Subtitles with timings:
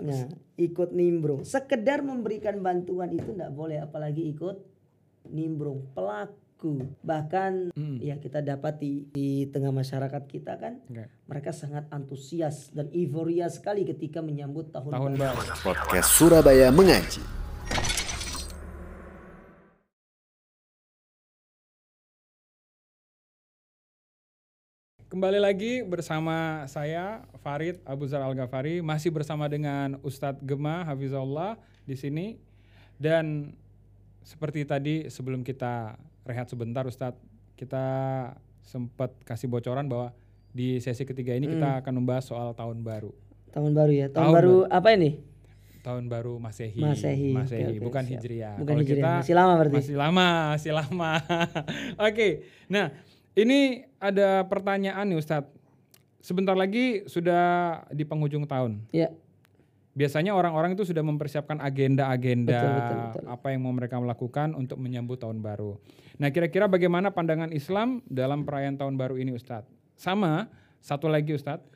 [0.00, 1.42] Nah, ikut nimbrung.
[1.42, 4.56] Sekedar memberikan bantuan itu tidak boleh, apalagi ikut
[5.26, 5.86] nimbrung.
[5.92, 6.42] Pelaku.
[7.00, 8.00] Bahkan Hmm.
[8.00, 11.04] ya kita dapati di tengah masyarakat kita kan, Oke.
[11.26, 15.36] mereka sangat antusias dan euforia sekali ketika menyambut tahun, Tahun baru.
[15.36, 15.52] baru.
[15.60, 17.43] Podcast Surabaya Mengaji.
[25.06, 31.54] Kembali lagi bersama saya Farid Abu Zar Al Ghafari masih bersama dengan Ustadz Gema Hafizahullah
[31.86, 32.26] di sini
[32.98, 33.54] dan
[34.24, 37.20] seperti tadi sebelum kita rehat sebentar Ustadz
[37.54, 37.84] kita
[38.64, 40.10] sempat kasih bocoran bahwa
[40.50, 43.12] di sesi ketiga ini kita akan membahas soal tahun baru
[43.54, 44.06] Tahun baru ya.
[44.10, 45.10] Tahun, Tahun baru apa ini?
[45.84, 48.24] tahun baru Masehi Masehi, Masehi, oke, bukan siap.
[48.24, 49.76] Hijriah Bukan Kalau Hijriah, kita masih lama berarti.
[49.76, 50.26] masih lama
[50.56, 51.10] masih lama
[52.08, 52.28] oke
[52.72, 52.86] nah
[53.34, 55.50] ini ada pertanyaan nih Ustadz
[56.18, 57.42] sebentar lagi sudah
[57.90, 59.10] di penghujung tahun Ya.
[59.92, 63.24] biasanya orang-orang itu sudah mempersiapkan agenda-agenda Betul, betul, betul.
[63.30, 65.78] apa yang mau mereka lakukan untuk menyambut tahun baru.
[66.14, 69.66] Nah, kira-kira bagaimana pandangan Islam dalam perayaan tahun baru ini, Ustadz?
[69.94, 70.46] Sama,
[70.78, 71.73] satu lagi, Ustadz.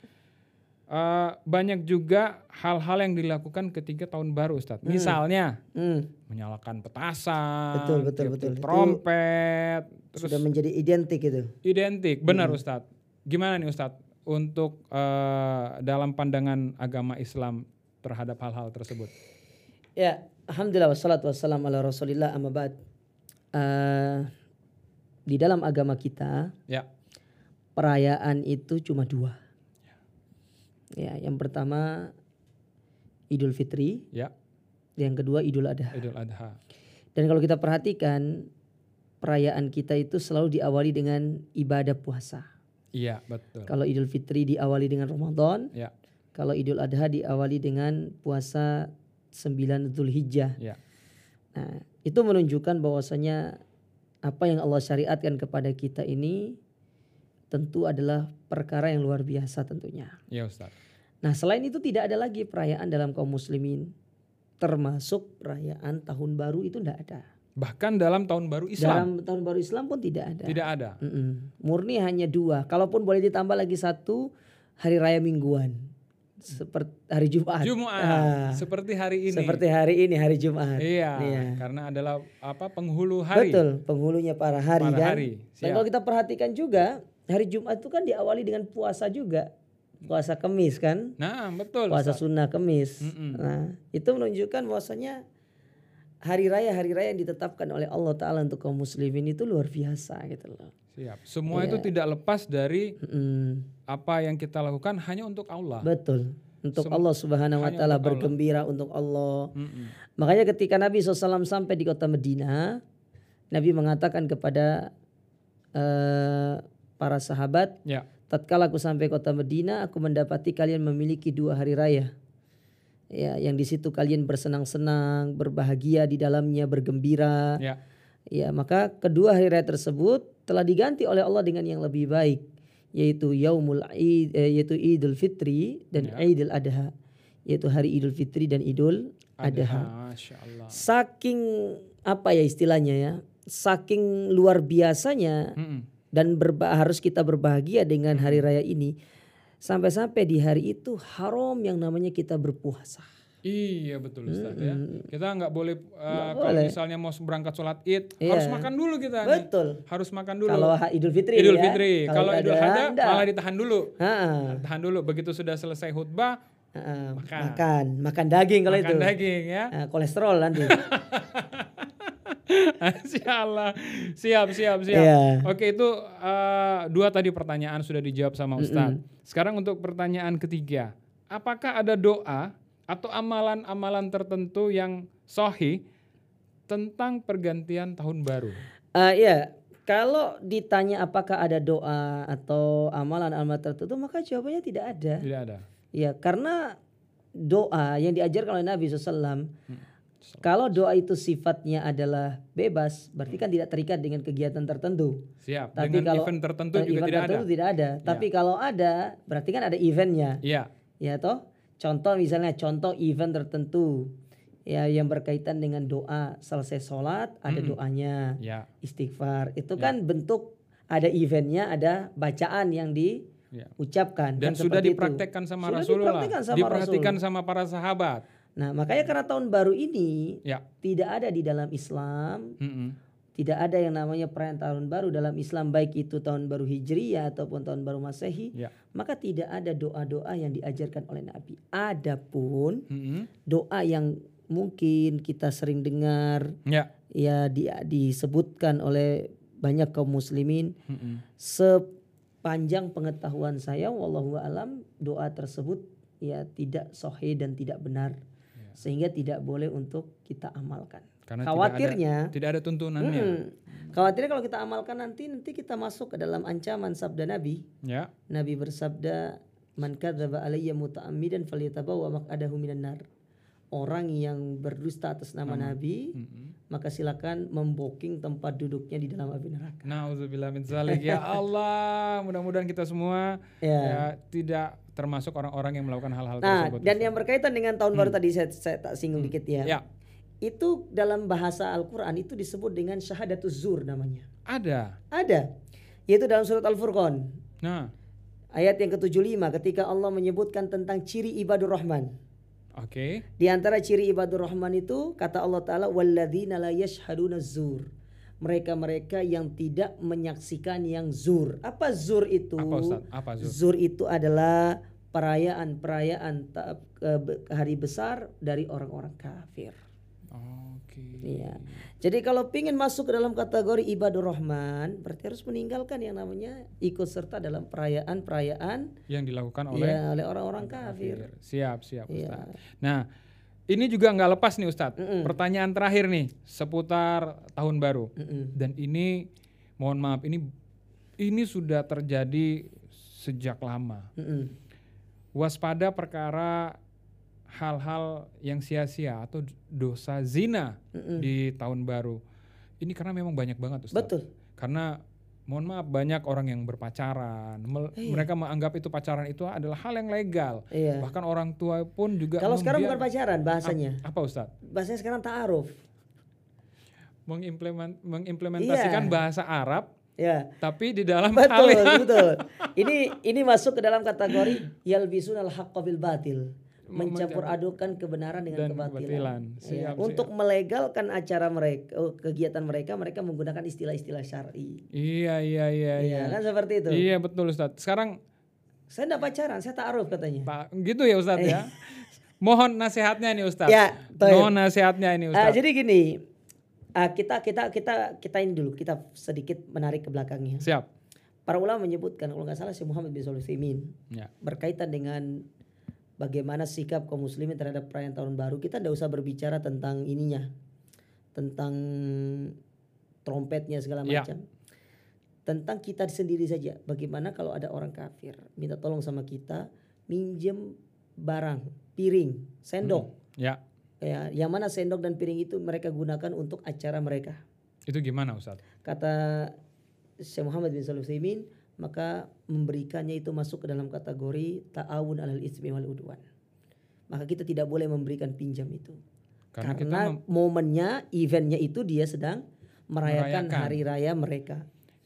[0.89, 4.81] Eh, banyak juga hal-hal yang dilakukan ketika tahun baru, Ustadz.
[4.83, 8.57] Misalnya Hmm, menyalakan petasan, Betul, betul, betul.
[8.57, 11.45] Itu trompet, terus sudah menjadi identik itu.
[11.63, 12.25] identik.
[12.25, 12.89] Benar, Ustadz.
[13.23, 14.01] Gimana nih, Ustadz?
[14.25, 17.69] Untuk eh, dalam pandangan agama Islam
[18.01, 19.13] terhadap hal-hal tersebut.
[19.93, 22.73] Ya, alhamdulillah wassalatu wassalamu ala Rasulillah amma ba'd.
[23.53, 24.19] Eh,
[25.23, 26.89] di dalam agama kita Ya.
[27.73, 29.37] perayaan itu cuma dua.
[30.97, 32.13] Ya, yang pertama
[33.29, 34.33] Idul Fitri, Ya,
[34.97, 35.93] yang kedua Idul Adha.
[35.93, 36.57] Idul Adha.
[37.13, 38.49] Dan kalau kita perhatikan
[39.19, 42.47] perayaan kita itu selalu diawali dengan ibadah puasa.
[42.95, 43.69] Iya, betul.
[43.69, 45.93] Kalau Idul Fitri diawali dengan Ramadan, Ya,
[46.33, 48.89] kalau Idul Adha diawali dengan puasa
[49.29, 50.57] 9 Zulhijjah.
[50.57, 50.79] ya.
[51.53, 53.61] Nah, itu menunjukkan bahwasanya
[54.25, 56.57] apa yang Allah syariatkan kepada kita ini
[57.49, 60.09] tentu adalah perkara yang luar biasa tentunya.
[60.29, 60.73] Ya, Ustaz.
[61.19, 63.91] Nah, selain itu tidak ada lagi perayaan dalam kaum muslimin
[64.59, 67.21] termasuk perayaan tahun baru itu tidak ada.
[67.55, 70.45] Bahkan dalam tahun baru Islam Dalam tahun baru Islam pun tidak ada.
[70.47, 70.91] tidak ada.
[71.03, 71.59] Mm-mm.
[71.59, 72.63] Murni hanya dua.
[72.67, 74.31] Kalaupun boleh ditambah lagi satu
[74.79, 75.75] hari raya mingguan.
[76.39, 77.67] Seperti hari Jumat.
[77.67, 79.35] Jumat Ah, seperti hari ini.
[79.35, 80.79] seperti hari ini hari Jumat.
[80.79, 81.43] Iya, Iya.
[81.59, 83.51] karena adalah apa penghulu hari.
[83.51, 85.09] Betul, penghulunya para hari Para kan.
[85.19, 89.53] hari, Dan kalau kita perhatikan juga hari Jumat itu kan diawali dengan puasa juga.
[89.99, 91.11] Puasa kemis kan?
[91.15, 91.91] Nah, betul.
[91.91, 92.23] Puasa Ustaz.
[92.23, 93.03] sunnah kemis.
[93.03, 93.35] Mm-mm.
[93.35, 95.27] Nah, itu menunjukkan bahwasanya
[96.19, 100.23] hari raya hari raya yang ditetapkan oleh Allah taala untuk kaum muslimin itu luar biasa
[100.27, 100.71] gitu loh.
[100.95, 101.19] Siap.
[101.23, 101.67] Semua Iya.
[101.69, 105.83] itu tidak lepas dari Mm, apa yang kita lakukan hanya untuk Allah.
[105.83, 106.35] betul.
[106.59, 107.99] Untuk Sem- Allah Subhanahu wa taala untuk Allah.
[108.03, 109.51] bergembira untuk Allah.
[109.53, 109.87] Mm-mm.
[110.15, 112.83] Makanya ketika Nabi SAW sampai di kota Medina,
[113.49, 114.91] Nabi mengatakan kepada
[115.71, 116.55] eh,
[116.99, 122.13] para sahabat, Ya, tatkala aku sampai kota Medina, aku mendapati kalian memiliki dua hari raya.
[123.09, 127.57] Ya, yang di situ kalian bersenang-senang, berbahagia di dalamnya, bergembira.
[127.57, 127.81] ya.
[128.29, 132.45] Ya, maka kedua hari raya tersebut telah diganti oleh Allah dengan yang lebih baik,
[132.93, 136.21] yaitu Yaumul Id, eh, yaitu Idul Fitri dan Ya.
[136.21, 136.93] Idul Adha,
[137.49, 140.13] yaitu hari Idul Fitri dan Idul Adha.
[140.13, 140.69] Allah.
[140.69, 141.41] Saking
[142.05, 143.13] apa ya istilahnya ya,
[143.49, 145.81] saking luar biasanya Mm-mm.
[146.09, 148.97] Dan berba- harus kita berbahagia dengan hari raya ini,
[149.57, 153.05] sampai-sampai di hari itu haram yang namanya kita berpuasa.
[153.39, 154.75] Iya betul Ustaz ya.
[155.07, 156.67] Kita nggak boleh uh, kalau boleh.
[156.67, 158.35] misalnya mau berangkat sholat id Iya.
[158.35, 159.31] harus makan dulu kita nih.
[159.47, 159.67] Betul.
[159.87, 160.51] Harus makan dulu.
[160.51, 161.63] Kalau ha- Idul Fitri Idul ya.
[161.63, 161.93] Fitri.
[162.05, 163.95] Kalau Idul Adha malah ditahan dulu.
[163.95, 164.59] Ha-ha.
[164.59, 164.99] Tahan dulu.
[165.07, 166.43] Begitu sudah selesai khutbah.
[166.79, 167.43] Makan.
[167.55, 168.95] makan, makan daging kalau makan itu.
[169.01, 169.65] daging ya.
[169.67, 170.63] Nah, kolesterol nanti.
[173.05, 173.71] Insya Allah.
[174.17, 175.03] Siap, siap, siap.
[175.05, 175.45] Iya.
[175.45, 175.89] Oke itu
[176.23, 179.01] uh, dua tadi pertanyaan sudah dijawab sama Ustadz.
[179.23, 180.97] Sekarang untuk pertanyaan ketiga.
[181.29, 182.57] Apakah ada doa
[182.89, 185.85] atau amalan-amalan tertentu yang sohi
[186.65, 188.49] tentang pergantian tahun baru?
[188.97, 189.53] Eh, ya,
[189.85, 195.15] kalau ditanya apakah ada doa atau amalan-amalan tertentu, maka jawabannya tidak ada.
[195.21, 195.59] Tidak ada.
[195.93, 196.81] Ya, karena
[197.33, 199.88] doa yang diajarkan oleh Nabi SAW, Hmm.
[200.39, 205.25] Kalau doa itu sifatnya adalah bebas, berarti kan tidak terikat dengan kegiatan tertentu.
[205.43, 205.73] Siap.
[205.73, 207.27] Tapi Dengan kalau event tertentu Eh, juga event tidak ada.
[207.27, 207.89] tertentu tidak ada.
[208.03, 208.93] Tapi kalau ada,
[209.25, 210.31] berarti kan ada eventnya.
[210.43, 210.63] Iya.
[210.99, 214.11] Ya toh, contoh misalnya contoh event tertentu
[214.63, 218.69] ya yang berkaitan dengan doa selesai sholat ada doanya Ya.
[218.79, 222.93] istighfar itu kan bentuk ada eventnya ada bacaan yang
[223.49, 223.65] Ya.
[223.81, 227.25] ucapkan Dan kan sudah dipraktekkan sama Sudah Rasulullah, dipraktekkan sama diperhatikan Rasul.
[227.25, 228.21] sama para sahabat.
[228.59, 230.67] Nah, makanya karena tahun baru ini Ya.
[230.83, 232.89] tidak ada di dalam Islam, Mm-mm.
[233.33, 237.63] tidak ada yang namanya perayaan tahun baru dalam Islam baik itu tahun baru Hijriyah ataupun
[237.63, 238.75] tahun baru Masehi, Ya.
[238.91, 241.55] maka tidak ada doa-doa yang diajarkan oleh Nabi.
[241.71, 243.31] Adapun Mm-mm.
[243.47, 244.19] doa yang
[244.51, 246.91] mungkin kita sering dengar Ya.
[247.15, 251.23] ya di- disebutkan oleh banyak kaum muslimin Mm-mm.
[251.39, 255.83] sepanjang pengetahuan saya wallahu alam doa tersebut
[256.19, 258.19] ya tidak sahih dan tidak benar
[258.79, 261.03] sehingga tidak boleh untuk kita amalkan.
[261.27, 263.21] Karena Khawatirnya tidak ada tuntunannya.
[263.21, 263.43] Hmm,
[263.91, 267.67] khawatirnya kalau kita amalkan nanti nanti kita masuk ke dalam ancaman sabda Nabi.
[267.83, 268.09] Ya.
[268.31, 269.43] Nabi bersabda,
[269.75, 273.01] "Man kadzdzaba alayya muta'ammidan falyatabawwa maq'adahu minan nar."
[273.69, 276.73] Orang yang berdusta atas nama Nabi, Mm-mm.
[276.73, 279.85] maka silakan memboking tempat duduknya di dalam api neraka.
[279.85, 281.05] Nauzubillah min dzalik.
[281.05, 283.77] Ya Allah, mudah-mudahan kita semua Ya.
[283.85, 284.03] ya
[284.33, 286.83] tidak termasuk orang-orang yang melakukan hal-hal Nah, tersebut.
[286.83, 289.63] dan yang berkaitan dengan tahun baru tadi saya, saya tak singgung dikit ya.
[289.63, 289.79] Ya,
[290.39, 294.27] Itu dalam bahasa Al-Qur'an itu disebut dengan syahadatuz zur namanya.
[294.43, 294.99] ada.
[295.09, 295.55] Ada.
[296.05, 297.31] Yaitu dalam surat Al-Furqan.
[297.63, 297.95] Nah,
[298.49, 302.09] Ayat yang ke-75 ketika Allah menyebutkan tentang ciri ibadur rahman.
[302.75, 303.21] oke.
[303.37, 307.85] Di antara ciri ibadur rahman itu kata Allah taala walladzina la yashhaduna zur.
[308.39, 311.59] Mereka-mereka yang tidak menyaksikan yang zur.
[311.67, 312.55] Apa zur itu?
[312.55, 313.03] Apa Ustaz?
[313.11, 313.51] Apa Zul?
[313.51, 314.79] Zur itu adalah
[315.11, 316.35] perayaan-perayaan
[317.51, 319.75] hari besar dari orang-orang kafir.
[320.31, 321.03] Oke.
[321.19, 321.59] Iya.
[321.99, 327.11] Jadi kalau ingin masuk ke dalam kategori ibadur rahman, berarti harus meninggalkan yang namanya ikut
[327.11, 331.35] serta dalam perayaan-perayaan Yang dilakukan oleh ya, oleh orang-orang kafir.
[331.43, 332.31] Siap, siap Iya.
[332.31, 332.55] Ustaz.
[332.79, 333.11] Nah,
[333.69, 334.97] ini juga nggak lepas nih Ustadz.
[334.97, 335.23] Mm-mm.
[335.29, 338.09] Pertanyaan terakhir nih seputar tahun baru.
[338.17, 338.57] Mm-mm.
[338.57, 339.29] Dan ini
[339.77, 340.41] mohon maaf ini
[341.21, 342.65] ini sudah terjadi
[343.21, 344.09] sejak lama.
[344.17, 344.49] Mm-mm.
[345.37, 346.81] Waspada perkara
[347.61, 351.21] hal-hal yang sia-sia atau dosa zina Mm-mm.
[351.21, 352.25] di tahun baru.
[352.81, 354.01] Ini karena memang banyak banget Ustaz.
[354.01, 354.33] Betul.
[354.57, 354.97] Karena
[355.49, 357.57] mohon maaf banyak orang yang berpacaran.
[357.61, 358.13] Mel- Iya.
[358.13, 360.61] Mereka menganggap itu pacaran itu adalah hal yang legal.
[360.69, 361.01] Iya.
[361.01, 363.97] Bahkan orang tua pun juga Kalau sekarang bukan pacaran bahasanya.
[364.05, 364.49] Ap- apa Ustaz?
[364.61, 365.73] Bahasanya sekarang ta'aruf.
[367.25, 369.11] Mengimplement- mengimplementasikan Iya.
[369.11, 370.49] bahasa Arab Ya.
[370.59, 372.29] tapi di dalam hal Betul, yang betul.
[372.75, 376.39] Ini ini masuk ke dalam kategori yalbisunal haqqa bil batil.
[376.89, 378.97] Mencampur adukan kebenaran dengan Dan kebatilan.
[378.97, 379.41] kebatilan.
[379.61, 384.89] Iya, Siap, Untuk melegalkan acara mereka, oh, kegiatan mereka, mereka menggunakan istilah-istilah syar'i.
[384.89, 386.21] Iya iya iya Iya, iya.
[386.29, 386.89] kan seperti itu.
[386.91, 387.77] Iya betul Ustaz.
[387.77, 388.25] Sekarang
[388.85, 390.41] Saya enggak pacaran, saya ta'aruf katanya.
[390.43, 391.69] Pak gitu ya Ustaz ya.
[392.41, 393.69] Mohon nasihatnya nih Ustaz.
[393.69, 393.93] Ya.
[394.17, 395.53] Mohon nasihatnya ini Ah, Ustaz.
[395.55, 396.01] jadi gini,
[396.91, 400.57] ah, kita kita kita kita ini dulu, kita sedikit menarik ke belakangnya.
[400.57, 400.89] Siap.
[401.43, 404.33] Para ulama menyebutkan kalau nggak salah Syekh Muhammad bin Utsaimin Ya.
[404.39, 405.45] berkaitan dengan
[406.19, 410.51] bagaimana sikap kaum muslimin terhadap perayaan tahun baru kita tidak usah berbicara tentang ininya
[411.33, 411.73] tentang
[413.23, 414.23] trompetnya segala Ya.
[414.23, 414.43] macam
[415.47, 419.73] tentang kita sendiri saja bagaimana kalau ada orang kafir minta tolong sama kita
[420.05, 420.77] minjem
[421.17, 423.63] barang piring sendok Ya.
[424.03, 427.39] ya yang mana sendok dan piring itu mereka gunakan untuk acara mereka
[427.87, 428.61] Itu gimana Ustaz?
[428.83, 429.49] kata
[430.19, 431.47] Syekh Muhammad bin Shalih Utsaimin
[431.79, 436.19] maka memberikannya itu masuk ke dalam kategori ta'awun alal ismi wal udwan.
[437.07, 438.93] Maka kita tidak boleh memberikan pinjam itu.
[439.49, 442.45] Karena, Karena momennya, eventnya itu dia sedang
[442.87, 443.63] merayakan, Merayakan.
[443.63, 444.59] hari raya mereka.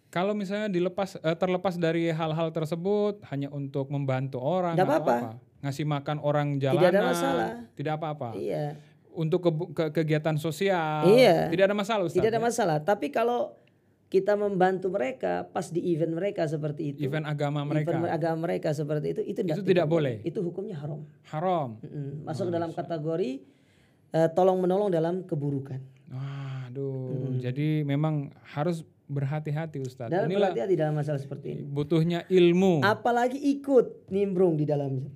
[0.08, 5.16] kalau misalnya dilepas eh, terlepas dari hal-hal tersebut hanya untuk membantu orang apa-apa.
[5.32, 7.49] apa, ngasih makan orang jalanan, ada masalah.
[7.73, 8.28] tidak apa-apa.
[8.37, 8.76] Iya,
[9.11, 11.49] Untuk ke- ke- kegiatan sosial, Iya.
[11.49, 12.16] tidak ada masalah Ustaz.
[12.16, 12.44] tidak ada ya?
[12.44, 12.76] masalah.
[12.78, 13.56] Tapi kalau
[14.12, 18.69] kita membantu mereka pas di event mereka seperti itu, Event agama mereka event agama mereka
[18.76, 20.21] seperti itu, itu, Itu tidak boleh.
[20.21, 21.09] Itu hukumnya haram.
[21.33, 21.81] haram.
[21.81, 22.28] Mm-mm.
[22.28, 23.40] Masuk ke dalam kategori
[24.12, 25.81] eh, tolong menolong dalam keburukan.
[26.69, 30.12] Aduh, jadi memang harus berhati-hati Ustaz.
[30.12, 31.62] Dalam Inilah berhati-hati dalam masalah seperti ini.
[31.64, 32.85] butuhnya ilmu.
[32.85, 35.09] Apalagi ikut nimbrung di dalamnya.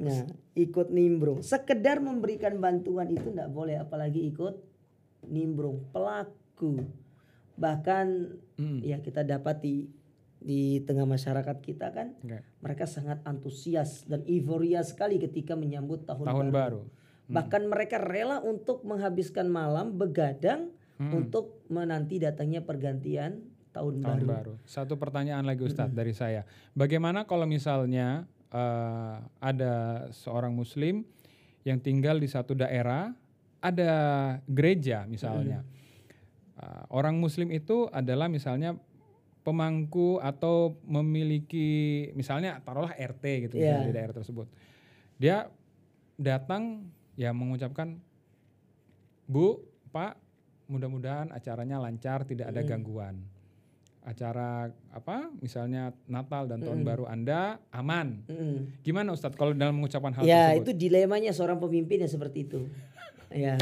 [0.00, 0.24] Nah,
[0.56, 1.44] ikut nimbrung.
[1.44, 4.56] Sekedar memberikan bantuan itu tidak boleh, apalagi ikut
[5.28, 5.84] nimbrung.
[5.92, 7.03] Pelaku.
[7.54, 8.06] Bahkan
[8.54, 8.78] Mm.
[8.82, 9.90] ya kita dapati
[10.38, 12.38] di tengah masyarakat kita kan Oke.
[12.60, 16.52] mereka sangat antusias dan euforia sekali ketika menyambut tahun, Tahun baru.
[16.52, 16.82] baru.
[17.24, 21.10] Bahkan mereka rela untuk menghabiskan malam begadang Mm.
[21.10, 23.42] untuk menanti datangnya pergantian
[23.74, 24.26] tahun, Tahun baru.
[24.30, 24.54] baru.
[24.62, 26.46] Satu pertanyaan lagi Ustadz dari saya.
[26.72, 29.74] Bagaimana kalau misalnya eh, ada
[30.14, 31.02] seorang muslim
[31.66, 33.10] yang tinggal di satu daerah,
[33.58, 33.90] ada
[34.46, 35.66] gereja misalnya.
[36.54, 38.78] Eh, orang muslim itu adalah misalnya
[39.42, 41.68] pemangku atau memiliki
[42.14, 43.88] misalnya taruhlah RT gitu misalnya Iya.
[43.90, 44.46] di daerah tersebut.
[45.18, 45.50] Dia
[46.14, 47.98] datang ya mengucapkan
[49.24, 49.56] Bu,
[49.88, 50.20] Pak,
[50.68, 53.24] mudah-mudahan acaranya lancar, tidak ada gangguan.
[54.04, 55.32] Acara apa?
[55.40, 58.20] Misalnya Natal dan Tahun Baru Anda aman.
[58.28, 58.84] Mm.
[58.84, 60.60] Gimana Ustadz kalau dalam mengucapkan hal Ya tersebut?
[60.60, 62.68] itu dilemanya seorang pemimpin ya seperti itu.
[63.32, 63.56] ya.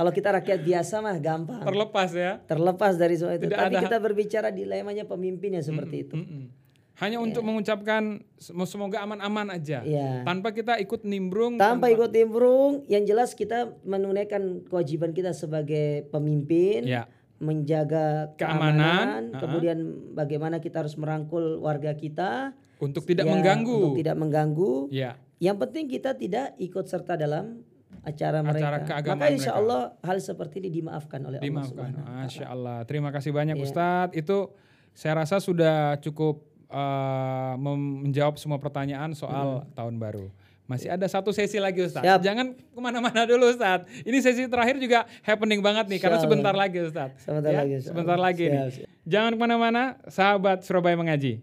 [0.00, 1.60] Kalau kita rakyat biasa mah gampang.
[1.60, 2.40] Terlepas ya.
[2.42, 3.44] Terlepas dari semua itu.
[3.44, 6.16] Tidak Tapi ada- kita berbicara dilemanya pemimpin ya seperti itu.
[6.16, 6.48] Mm-mm.
[6.96, 9.84] Hanya untuk mengucapkan sem- semoga aman-aman aja.
[9.84, 10.20] Ya.
[10.20, 11.56] Tanpa kita ikut nimbrung.
[11.56, 17.04] Tanpa ikut nimbrung, yang jelas kita menunaikan kewajiban kita sebagai pemimpin, Ya.
[17.36, 19.40] menjaga Keamanan, keamanan, uh-uh.
[19.42, 19.78] kemudian
[20.12, 23.76] bagaimana kita harus merangkul warga kita, Untuk tidak ya, mengganggu.
[23.82, 24.72] untuk tidak mengganggu.
[24.88, 25.16] Ya.
[25.36, 27.64] Yang penting kita tidak ikut serta dalam
[28.02, 28.80] acara mereka.
[28.82, 29.60] keagamaan Maka insya mereka.
[29.62, 31.70] Allah hal seperti ini dimaafkan oleh Allah Dimaafkan.
[31.70, 32.24] Subhanahu wa Ta'ala.
[32.24, 32.76] Masya Allah.
[32.84, 33.64] Terima kasih banyak Iya.
[33.64, 34.14] Ustadz.
[34.14, 34.38] Itu
[34.92, 40.26] saya rasa sudah cukup uh, menjawab semua pertanyaan soal tahun baru.
[40.64, 42.06] Masih ada satu sesi lagi Ustadz.
[42.06, 42.22] Siap.
[42.22, 43.90] Jangan ke mana-mana dulu Ustadz.
[44.00, 45.98] Ini sesi terakhir juga happening banget nih.
[45.98, 47.18] Karena sebentar lagi Ustadz.
[47.20, 48.30] Sebentar Ya, lagi, Sebentar Allah.
[48.30, 48.70] lagi Siap, nih.
[48.70, 48.88] siap.
[49.02, 49.82] Jangan ke mana-mana.
[50.06, 51.42] Sahabat Surabaya Mengaji.